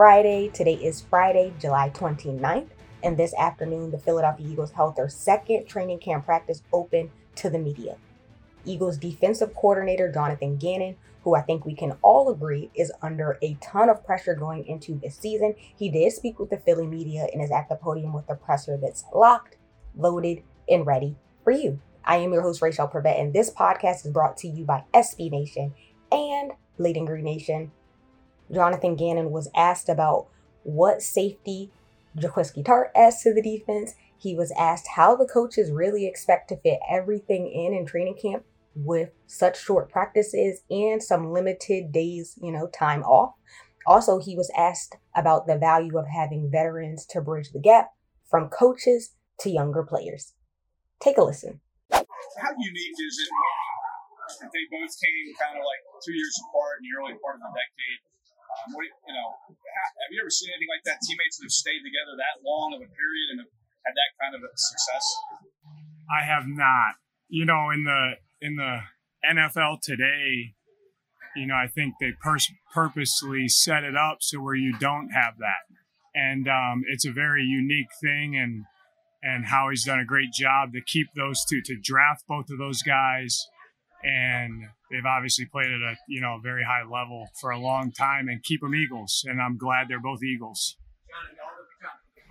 [0.00, 0.48] Friday.
[0.48, 2.70] Today is Friday, July 29th,
[3.02, 7.58] and this afternoon, the Philadelphia Eagles held their second training camp practice open to the
[7.58, 7.98] media.
[8.64, 13.58] Eagles defensive coordinator Jonathan Gannon, who I think we can all agree is under a
[13.60, 17.42] ton of pressure going into this season, he did speak with the Philly media and
[17.42, 19.58] is at the podium with a presser that's locked,
[19.94, 21.78] loaded, and ready for you.
[22.06, 25.30] I am your host, Rachel Prevet, and this podcast is brought to you by SB
[25.30, 25.74] Nation
[26.10, 27.72] and Bleeding Green Nation.
[28.52, 30.26] Jonathan Gannon was asked about
[30.62, 31.70] what safety
[32.16, 33.94] Jaquiski Tartt asked to the defense.
[34.18, 38.44] He was asked how the coaches really expect to fit everything in in training camp
[38.74, 43.34] with such short practices and some limited days, you know, time off.
[43.86, 47.92] Also, he was asked about the value of having veterans to bridge the gap
[48.28, 50.34] from coaches to younger players.
[51.00, 51.60] Take a listen.
[51.90, 53.30] How unique is it
[54.38, 57.42] that they both came kind of like two years apart in the early part of
[57.42, 58.09] the decade?
[58.50, 60.98] Um, what, you know, have you ever seen anything like that?
[61.06, 63.52] Teammates that have stayed together that long of a period and have
[63.86, 65.04] had that kind of success.
[66.10, 66.98] I have not.
[67.28, 68.82] You know, in the in the
[69.22, 70.54] NFL today,
[71.36, 75.38] you know, I think they pers- purposely set it up so where you don't have
[75.38, 75.70] that,
[76.14, 78.36] and um, it's a very unique thing.
[78.36, 78.64] And
[79.22, 82.82] and Howie's done a great job to keep those two to draft both of those
[82.82, 83.46] guys
[84.02, 88.28] and they've obviously played at a you know very high level for a long time
[88.28, 90.76] and keep them Eagles, and I'm glad they're both Eagles.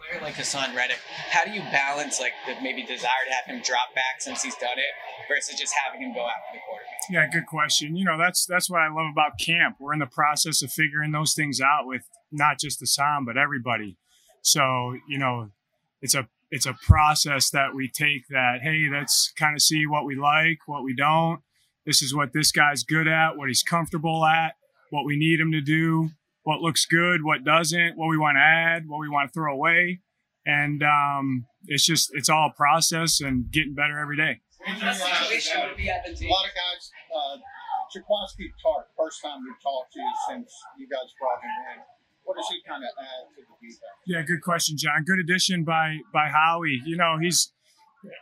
[0.10, 1.00] player like Haason Reddick,
[1.30, 4.56] how do you balance like the maybe desire to have him drop back since he's
[4.56, 4.94] done it
[5.28, 7.00] versus just having him go after the quarterback?
[7.10, 7.96] Yeah, good question.
[7.96, 9.78] You know that's that's what I love about camp.
[9.80, 13.98] We're in the process of figuring those things out with not just Haason but everybody.
[14.42, 15.52] So you know,
[16.02, 20.06] it's a it's a process that we take that hey let's kind of see what
[20.06, 21.42] we like what we don't
[21.90, 24.54] this is what this guy's good at, what he's comfortable at,
[24.92, 26.12] what we need him to do,
[26.44, 29.52] what looks good, what doesn't, what we want to add, what we want to throw
[29.52, 30.00] away.
[30.46, 34.40] And um, it's just, it's all a process and getting better every day.
[34.68, 37.38] A lot of guys, uh,
[37.90, 41.82] Jaquiski Tartt, first time we've talked to you since you guys brought him in.
[42.24, 44.06] What does he kind of add to the defense?
[44.06, 45.04] Yeah, good question, John.
[45.06, 46.84] Good addition by by Howie.
[46.86, 47.52] You know, he's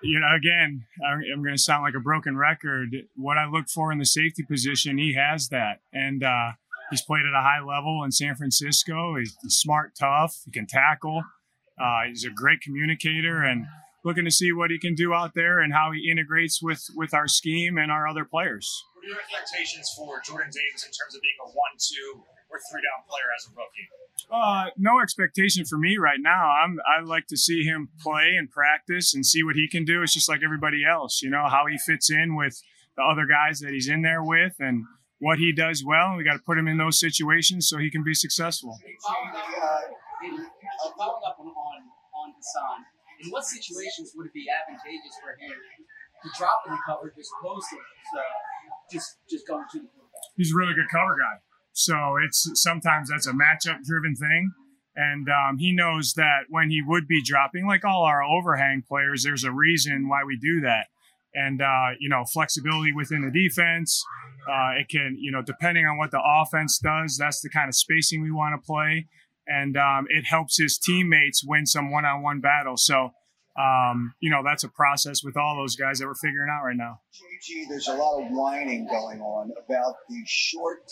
[0.01, 2.89] you know, again, I'm going to sound like a broken record.
[3.15, 6.51] What I look for in the safety position, he has that, and uh,
[6.89, 9.15] he's played at a high level in San Francisco.
[9.17, 10.41] He's smart, tough.
[10.45, 11.23] He can tackle.
[11.79, 13.65] Uh, he's a great communicator, and
[14.03, 17.13] looking to see what he can do out there and how he integrates with with
[17.13, 18.83] our scheme and our other players.
[18.95, 21.49] What are your expectations for Jordan Davis in terms of being a
[22.57, 23.87] one-two or three-down player as a rookie?
[24.29, 26.49] Uh, no expectation for me right now.
[26.51, 30.01] I'm I like to see him play and practice and see what he can do.
[30.01, 32.61] It's just like everybody else, you know, how he fits in with
[32.97, 34.83] the other guys that he's in there with and
[35.19, 36.17] what he does well.
[36.17, 38.77] We got to put him in those situations so he can be successful.
[40.97, 41.53] Following up on, on,
[42.15, 42.83] on Haason,
[43.23, 45.53] in what situations would it be advantageous for him
[46.23, 48.21] to drop in the coverage as opposed to uh,
[48.91, 50.35] just just going to the quarterback?
[50.35, 51.37] He's a really good cover guy.
[51.77, 54.51] So it's sometimes that's a matchup driven thing.
[54.95, 59.23] And um, he knows that when he would be dropping, like all our overhang players,
[59.23, 60.87] there's a reason why we do that.
[61.35, 64.03] And, uh, you know, flexibility within the defense.
[64.49, 67.75] Uh, it can, you know, depending on what the offense does, that's the kind of
[67.75, 69.05] spacing we want to play.
[69.45, 72.83] And um, it helps his teammates win some one on one battles.
[72.87, 73.11] So
[73.57, 76.75] um, you know, that's a process with all those guys that we're figuring out right
[76.75, 76.99] now.
[77.11, 80.83] JG, there's a lot of whining going on about the short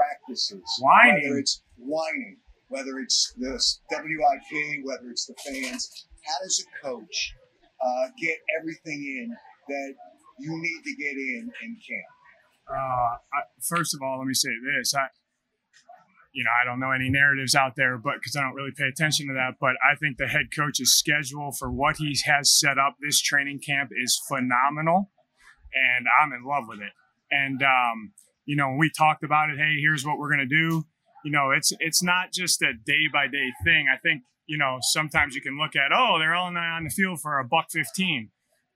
[0.00, 0.62] practices.
[0.80, 1.22] Whining?
[1.22, 2.36] Whether it's whining,
[2.68, 3.60] whether it's the
[3.90, 6.06] WIP, whether it's the fans.
[6.24, 7.34] How does a coach
[7.84, 9.36] uh, get everything in
[9.68, 9.94] that
[10.38, 12.10] you need to get in in camp?
[12.68, 14.94] Uh, I, first of all, let me say this.
[14.94, 15.06] I,
[16.32, 18.86] you know, I don't know any narratives out there, but because I don't really pay
[18.86, 19.54] attention to that.
[19.60, 23.60] But I think the head coach's schedule for what he has set up this training
[23.66, 25.10] camp is phenomenal,
[25.74, 26.92] and I'm in love with it.
[27.32, 28.12] And um,
[28.46, 30.84] you know, when we talked about it, hey, here's what we're gonna do.
[31.24, 33.86] You know, it's it's not just a day by day thing.
[33.92, 37.20] I think you know sometimes you can look at oh they're all on the field
[37.20, 38.30] for a buck fifteen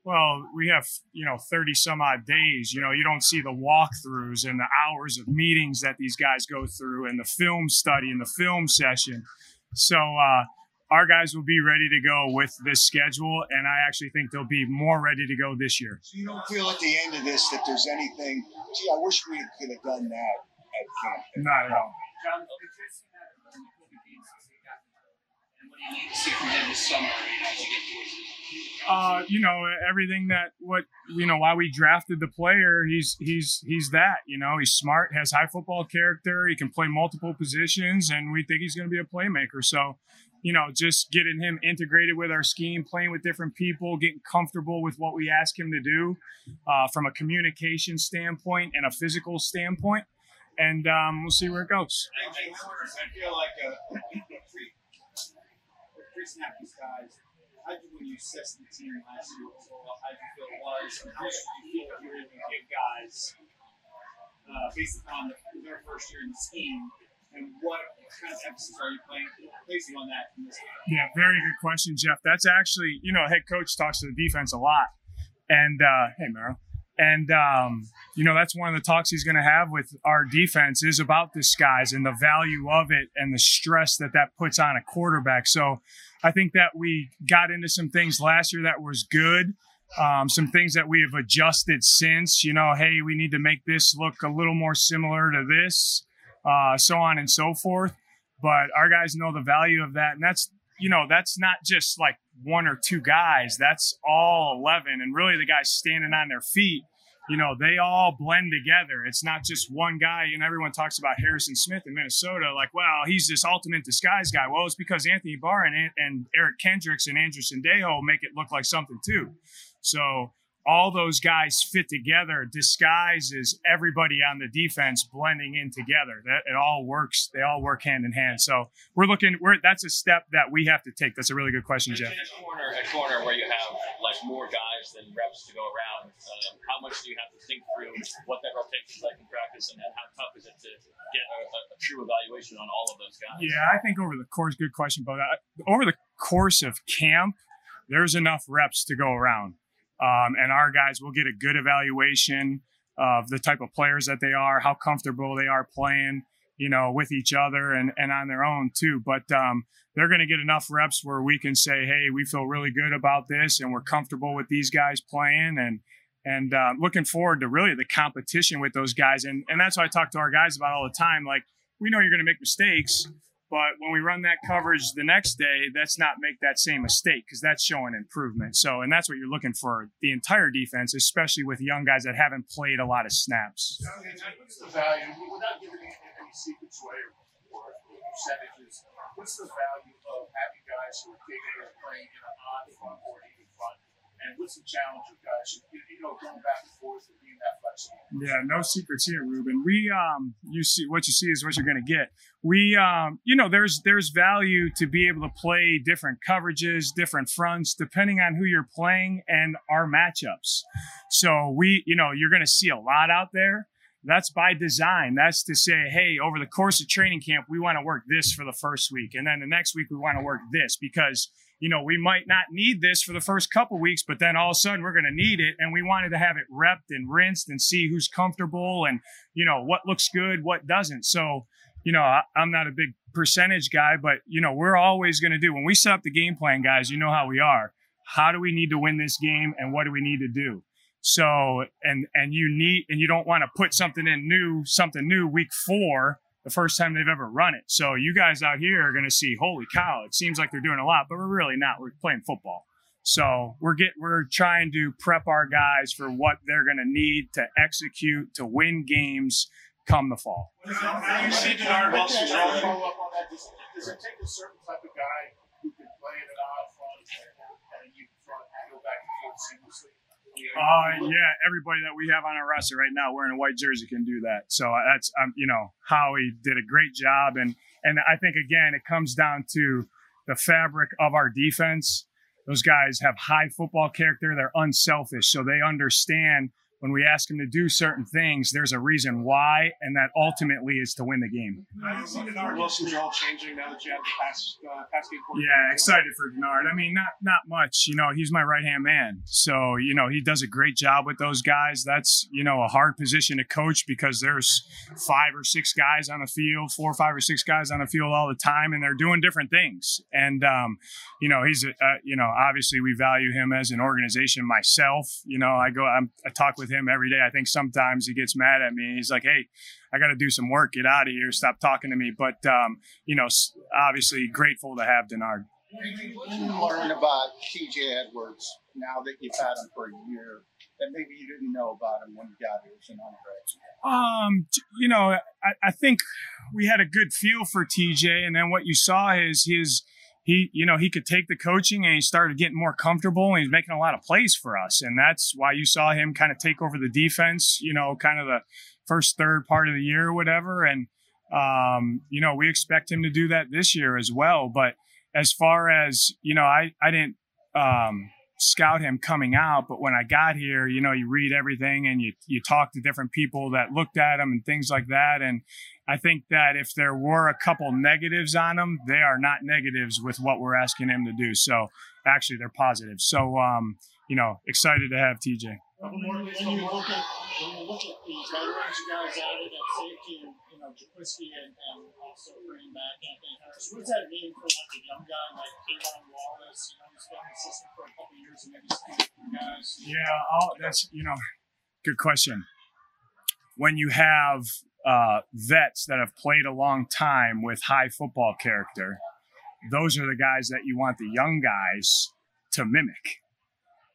[0.04, 2.74] well, we have, you know, 30 some odd days.
[2.74, 6.44] You know, you don't see the walkthroughs and the hours of meetings that these guys
[6.44, 9.24] go through and the film study and the film session.
[9.74, 10.44] So, uh,
[10.94, 14.46] our guys will be ready to go with this schedule, and I actually think they'll
[14.46, 15.98] be more ready to go this year.
[16.02, 18.46] So you don't feel at the end of this that there's anything,
[18.78, 20.36] gee, I wish we could have done that
[20.78, 21.22] at camp.
[21.42, 21.90] Not at all.
[22.22, 24.78] John, if you're seeing that in the COVID games since they got
[25.60, 28.14] and what do you need to see from him this summer as you get towards
[28.14, 28.34] it?
[28.88, 32.84] uh, you know everything that what you know why we drafted the player.
[32.84, 34.18] He's he's he's that.
[34.26, 36.46] You know he's smart, has high football character.
[36.46, 39.62] He can play multiple positions, and we think he's going to be a playmaker.
[39.62, 39.98] So,
[40.44, 44.82] you know, just getting him integrated with our scheme, playing with different people, getting comfortable
[44.84, 46.16] with what we ask him to do
[46.68, 50.04] uh, from a communication standpoint and a physical standpoint,
[50.58, 52.10] and um, we'll see where it goes.
[52.28, 52.44] I,
[53.16, 54.68] feel like uh, pre,
[56.12, 57.16] pre snap these guys.
[57.64, 59.48] How did you when you assessed the team last year?
[59.48, 60.92] How did you feel it was?
[61.08, 61.40] And how did
[61.72, 63.32] you feel like you were able to give guys
[64.44, 66.84] uh, based upon the, their first year in the scheme?
[67.36, 67.80] And what
[68.20, 69.26] kind of emphasis are you playing,
[69.66, 70.32] placing on that?
[70.38, 70.96] In this game?
[70.96, 72.18] Yeah, very good question, Jeff.
[72.24, 74.88] That's actually, you know, head coach talks to the defense a lot.
[75.48, 76.58] And uh, hey, Merrill.
[76.96, 80.24] And um, you know that's one of the talks he's going to have with our
[80.24, 84.60] defense is about disguise and the value of it and the stress that that puts
[84.60, 85.48] on a quarterback.
[85.48, 85.80] So
[86.22, 89.54] I think that we got into some things last year that was good.
[89.98, 92.44] Um, some things that we have adjusted since.
[92.44, 96.06] You know, hey, we need to make this look a little more similar to this,
[96.44, 97.94] uh, so on and so forth.
[98.42, 101.98] But our guys know the value of that, and that's you know that's not just
[101.98, 103.56] like one or two guys.
[103.58, 106.82] That's all eleven, and really the guys standing on their feet
[107.28, 109.04] you know, they all blend together.
[109.06, 110.26] It's not just one guy.
[110.34, 114.46] And everyone talks about Harrison Smith in Minnesota, like, wow, he's this ultimate disguise guy.
[114.50, 118.52] Well, it's because Anthony Barr and, and Eric Kendricks and Andrew Sendejo make it look
[118.52, 119.30] like something too.
[119.80, 120.32] So
[120.66, 126.24] all those guys fit together disguises everybody on the defense blending in together.
[126.24, 128.40] That it all works they all work hand in hand.
[128.40, 131.14] So we're looking we're that's a step that we have to take.
[131.14, 132.12] That's a really good question jeff.
[132.12, 136.12] at corner at corner where you have like more guys than reps to go around.
[136.12, 137.92] Um, how much do you have to think through
[138.24, 140.70] what that rotation is like in practice and how tough is it to
[141.12, 143.36] get a, a, true evaluation on all of those guys?
[143.40, 145.18] Yeah i think over the course good question but
[145.68, 147.36] over the course of camp
[147.88, 149.54] there's enough reps to go around
[150.04, 152.60] um, and our guys will get a good evaluation
[152.98, 156.22] of the type of players that they are, how comfortable they are playing,
[156.58, 159.00] you know, with each other and, and on their own too.
[159.04, 159.64] But um,
[159.94, 162.92] they're going to get enough reps where we can say, hey, we feel really good
[162.92, 165.80] about this and we're comfortable with these guys playing and
[166.26, 169.24] and uh, looking forward to really the competition with those guys.
[169.24, 171.24] And and that's what I talk to our guys about all the time.
[171.24, 171.44] Like
[171.80, 173.08] we know you're going to make mistakes,
[173.50, 177.24] but when we run that coverage the next day, let's not make that same mistake
[177.26, 178.56] because that's showing improvement.
[178.56, 182.16] So, and that's what you're looking for the entire defense, especially with young guys that
[182.16, 183.78] haven't played a lot of snaps.
[183.80, 186.98] What's the value, without giving any secrets away
[187.52, 187.68] or
[188.10, 188.82] percentages,
[189.14, 192.98] what's the value of having guys who are capable of playing in an odd front
[193.04, 193.43] or even front?
[194.24, 197.60] And what's the challenge of guys you know, going back and forth and being that
[197.60, 198.00] flexible?
[198.24, 199.62] Yeah, no secrets here, Ruben.
[199.64, 202.08] We um, you see what you see is what you're going to get.
[202.42, 207.28] We um, you know, there's there's value to be able to play different coverages, different
[207.28, 210.62] fronts, depending on who you're playing and our matchups.
[211.10, 213.68] So we, you know, you're going to see a lot out there.
[214.06, 215.14] That's by design.
[215.14, 218.32] That's to say, hey, over the course of training camp, we want to work this
[218.32, 221.30] for the first week, and then the next week we want to work this because
[221.60, 224.50] you know, we might not need this for the first couple weeks, but then all
[224.50, 225.54] of a sudden we're going to need it.
[225.58, 229.00] And we wanted to have it repped and rinsed and see who's comfortable and,
[229.34, 231.04] you know, what looks good, what doesn't.
[231.04, 231.46] So,
[231.84, 235.32] you know, I, am not a big percentage guy, but, you know, we're always going
[235.32, 237.72] to do when we set up the game plan, guys, you know how we are.
[238.06, 240.62] How do we need to win this game and what do we need to do?
[241.00, 245.06] So, and, and you need, and you don't want to put something in new, something
[245.06, 247.64] new week four the first time they've ever run it.
[247.66, 250.60] So you guys out here are going to see, holy cow, it seems like they're
[250.60, 251.80] doing a lot, but we're really not.
[251.80, 252.66] We're playing football.
[253.02, 257.32] So we're get we're trying to prep our guys for what they're going to need
[257.34, 259.48] to execute to win games
[259.86, 260.52] come the fall.
[260.64, 262.28] You see Dennard Wilson.
[262.32, 263.28] I'll follow up on that.
[263.28, 267.04] Does, it take a certain type of guy who can play in an odd front
[267.84, 270.03] and you front go back and forth seamlessly?
[270.56, 273.86] Uh, yeah, everybody that we have on our roster right now wearing a white jersey
[273.86, 274.48] can do that.
[274.48, 277.36] So that's, um, you know, Howie did a great job.
[277.36, 279.86] And, and I think, again, it comes down to
[280.26, 282.06] the fabric of our defense.
[282.46, 284.34] Those guys have high football character.
[284.34, 285.28] They're unselfish.
[285.28, 286.50] So they understand
[286.84, 290.74] when we ask them to do certain things, there's a reason why, and that ultimately
[290.74, 291.64] is to win the game.
[291.82, 295.08] How you see Dennard Wilson's role changing now that you have the pass, uh, pass
[295.08, 295.18] game?
[295.36, 296.70] Yeah, excited for Dennard.
[296.70, 297.86] I mean, not not much.
[297.86, 301.06] You know, he's my right hand man, so you know he does a great job
[301.06, 301.84] with those guys.
[301.84, 306.20] That's you know a hard position to coach because there's five or six guys on
[306.20, 308.82] the field, four or five or six guys on the field all the time, and
[308.82, 310.02] they're doing different things.
[310.12, 310.76] And um,
[311.22, 314.46] you know, he's a, uh, you know obviously we value him as an organization.
[314.46, 317.20] Myself, you know, I go I'm, I talk with him every day.
[317.24, 318.94] I think sometimes he gets mad at me.
[318.96, 319.48] He's like, "Hey,
[319.92, 320.72] I got to do some work.
[320.72, 321.32] Get out of here.
[321.32, 323.28] Stop talking to me." But um, you know,
[323.76, 325.44] obviously grateful to have Dennard.
[325.74, 330.42] What did you learn about TJ Edwards now that you've had him for a year
[330.78, 333.42] that maybe you didn't know about him when you got here as an undergrad?
[333.84, 334.46] Um,
[334.78, 335.98] you know, I, I think
[336.52, 339.82] we had a good feel for TJ, and then what you saw is his
[340.24, 343.42] he, you know, he could take the coaching and he started getting more comfortable and
[343.42, 344.80] he's making a lot of plays for us.
[344.80, 348.18] And that's why you saw him kind of take over the defense, you know, kind
[348.18, 348.38] of the
[348.86, 350.64] first third part of the year or whatever.
[350.64, 350.86] And,
[351.30, 354.50] um, you know, we expect him to do that this year as well.
[354.52, 354.76] But
[355.14, 357.16] as far as, you know, I, I didn't,
[357.54, 361.86] um, scout him coming out, but when I got here, you know, you read everything
[361.86, 365.22] and you you talk to different people that looked at him and things like that.
[365.22, 365.42] And
[365.88, 370.00] I think that if there were a couple negatives on him, they are not negatives
[370.02, 371.34] with what we're asking him to do.
[371.34, 371.68] So
[372.06, 373.00] actually, they're positive.
[373.00, 373.76] So um,
[374.08, 375.58] you know, excited to have TJ.
[375.78, 377.04] When you look at
[377.40, 377.96] when you look at
[378.32, 379.18] veterans guys
[380.64, 384.72] know Jaquiski and, and also bringing back Anthony Harris, what does that mean for like
[384.72, 386.62] a young guy like K'Von Wallace?
[386.72, 389.66] You know, he's been in the system for a couple years and maybe some guys.
[389.84, 390.16] Yeah,
[390.60, 391.18] that's you know,
[391.84, 392.48] good question.
[393.56, 394.48] When you have
[394.88, 398.98] uh, vets that have played a long time with high football character,
[399.70, 402.08] those are the guys that you want the young guys
[402.52, 403.20] to mimic.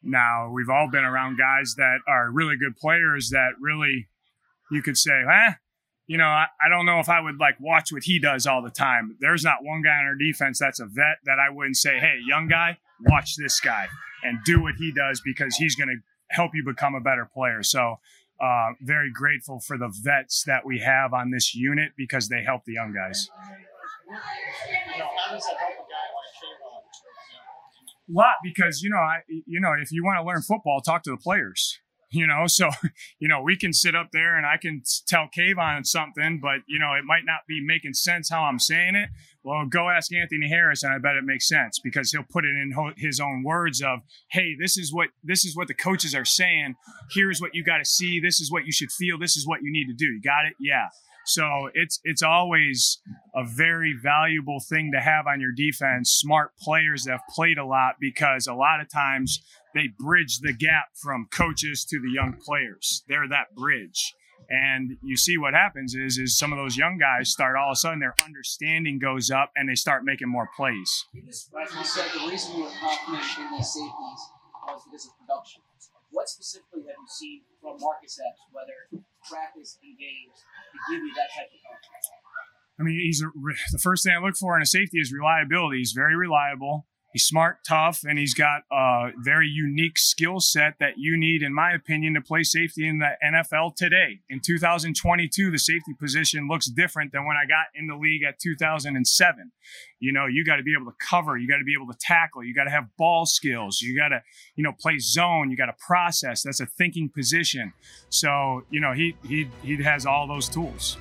[0.02, 4.08] Now, we've all been around guys that are really good players that really
[4.70, 5.52] you could say, eh,
[6.10, 8.62] you know, I, I don't know if I would like watch what he does all
[8.62, 9.16] the time.
[9.20, 12.16] There's not one guy on our defense that's a vet that I wouldn't say, hey,
[12.26, 13.86] young guy, watch this guy
[14.24, 17.62] and do what he does because he's going to help you become a better player.
[17.62, 18.00] So,
[18.42, 22.64] uh, very grateful for the vets that we have on this unit because they help
[22.64, 23.28] the young guys.
[28.08, 31.04] A lot because you know, I you know, if you want to learn football, talk
[31.04, 31.78] to the players.
[32.10, 32.68] You know, so
[33.18, 36.78] you know we can sit up there and I can tell K'Von something, but you
[36.78, 39.10] know it might not be making sense how I'm saying it.
[39.42, 42.50] Well, go ask Anthony Harris, and I bet it makes sense because he'll put it
[42.50, 44.00] in his own words of,
[44.30, 46.74] "Hey, this is what this is what the coaches are saying.
[47.12, 48.20] Here's what you got to see.
[48.20, 49.18] This is what you should feel.
[49.18, 50.06] This is what you need to do.
[50.06, 50.54] You got it?
[50.58, 50.88] Yeah."
[51.26, 52.98] So it's it's always
[53.34, 56.10] a very valuable thing to have on your defense.
[56.10, 59.40] Smart players that have played a lot because a lot of times
[59.74, 63.04] they bridge the gap from coaches to the young players.
[63.08, 64.14] They're that bridge.
[64.48, 67.74] And you see what happens is is some of those young guys start all of
[67.74, 71.06] a sudden their understanding goes up and they start making more plays.
[71.54, 74.22] Like you said, the reason you were confident in these safeties
[74.66, 75.62] was because of production.
[76.10, 78.74] What specifically have you seen from Marcus Epps, whether
[79.30, 82.10] practice and games, to give you that type of confidence?
[82.80, 83.30] I mean, he's a,
[83.70, 85.78] the first thing I look for in a safety is reliability.
[85.78, 86.86] He's very reliable.
[87.12, 91.52] He's smart, tough, and he's got a very unique skill set that you need, in
[91.52, 94.20] my opinion, to play safety in the NFL today.
[94.28, 98.38] In 2022, the safety position looks different than when I got in the league at
[98.38, 99.52] 2007.
[99.98, 101.98] You know, you got to be able to cover, you got to be able to
[101.98, 104.22] tackle, you got to have ball skills, you got to,
[104.54, 106.42] you know, play zone, you got to process.
[106.42, 107.72] That's a thinking position.
[108.08, 110.96] So, you know, he he he has all those tools.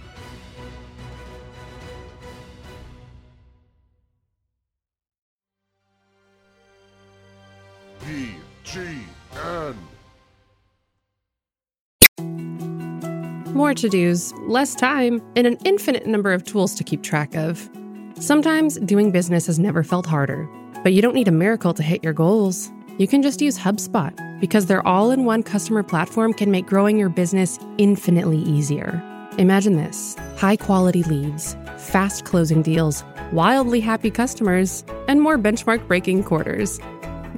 [8.09, 9.75] BGN.
[13.53, 17.69] More to dos, less time, and an infinite number of tools to keep track of.
[18.19, 20.49] Sometimes doing business has never felt harder,
[20.83, 22.71] but you don't need a miracle to hit your goals.
[22.97, 26.97] You can just use HubSpot because their all in one customer platform can make growing
[26.97, 29.03] your business infinitely easier.
[29.37, 36.23] Imagine this high quality leads, fast closing deals, wildly happy customers, and more benchmark breaking
[36.23, 36.79] quarters.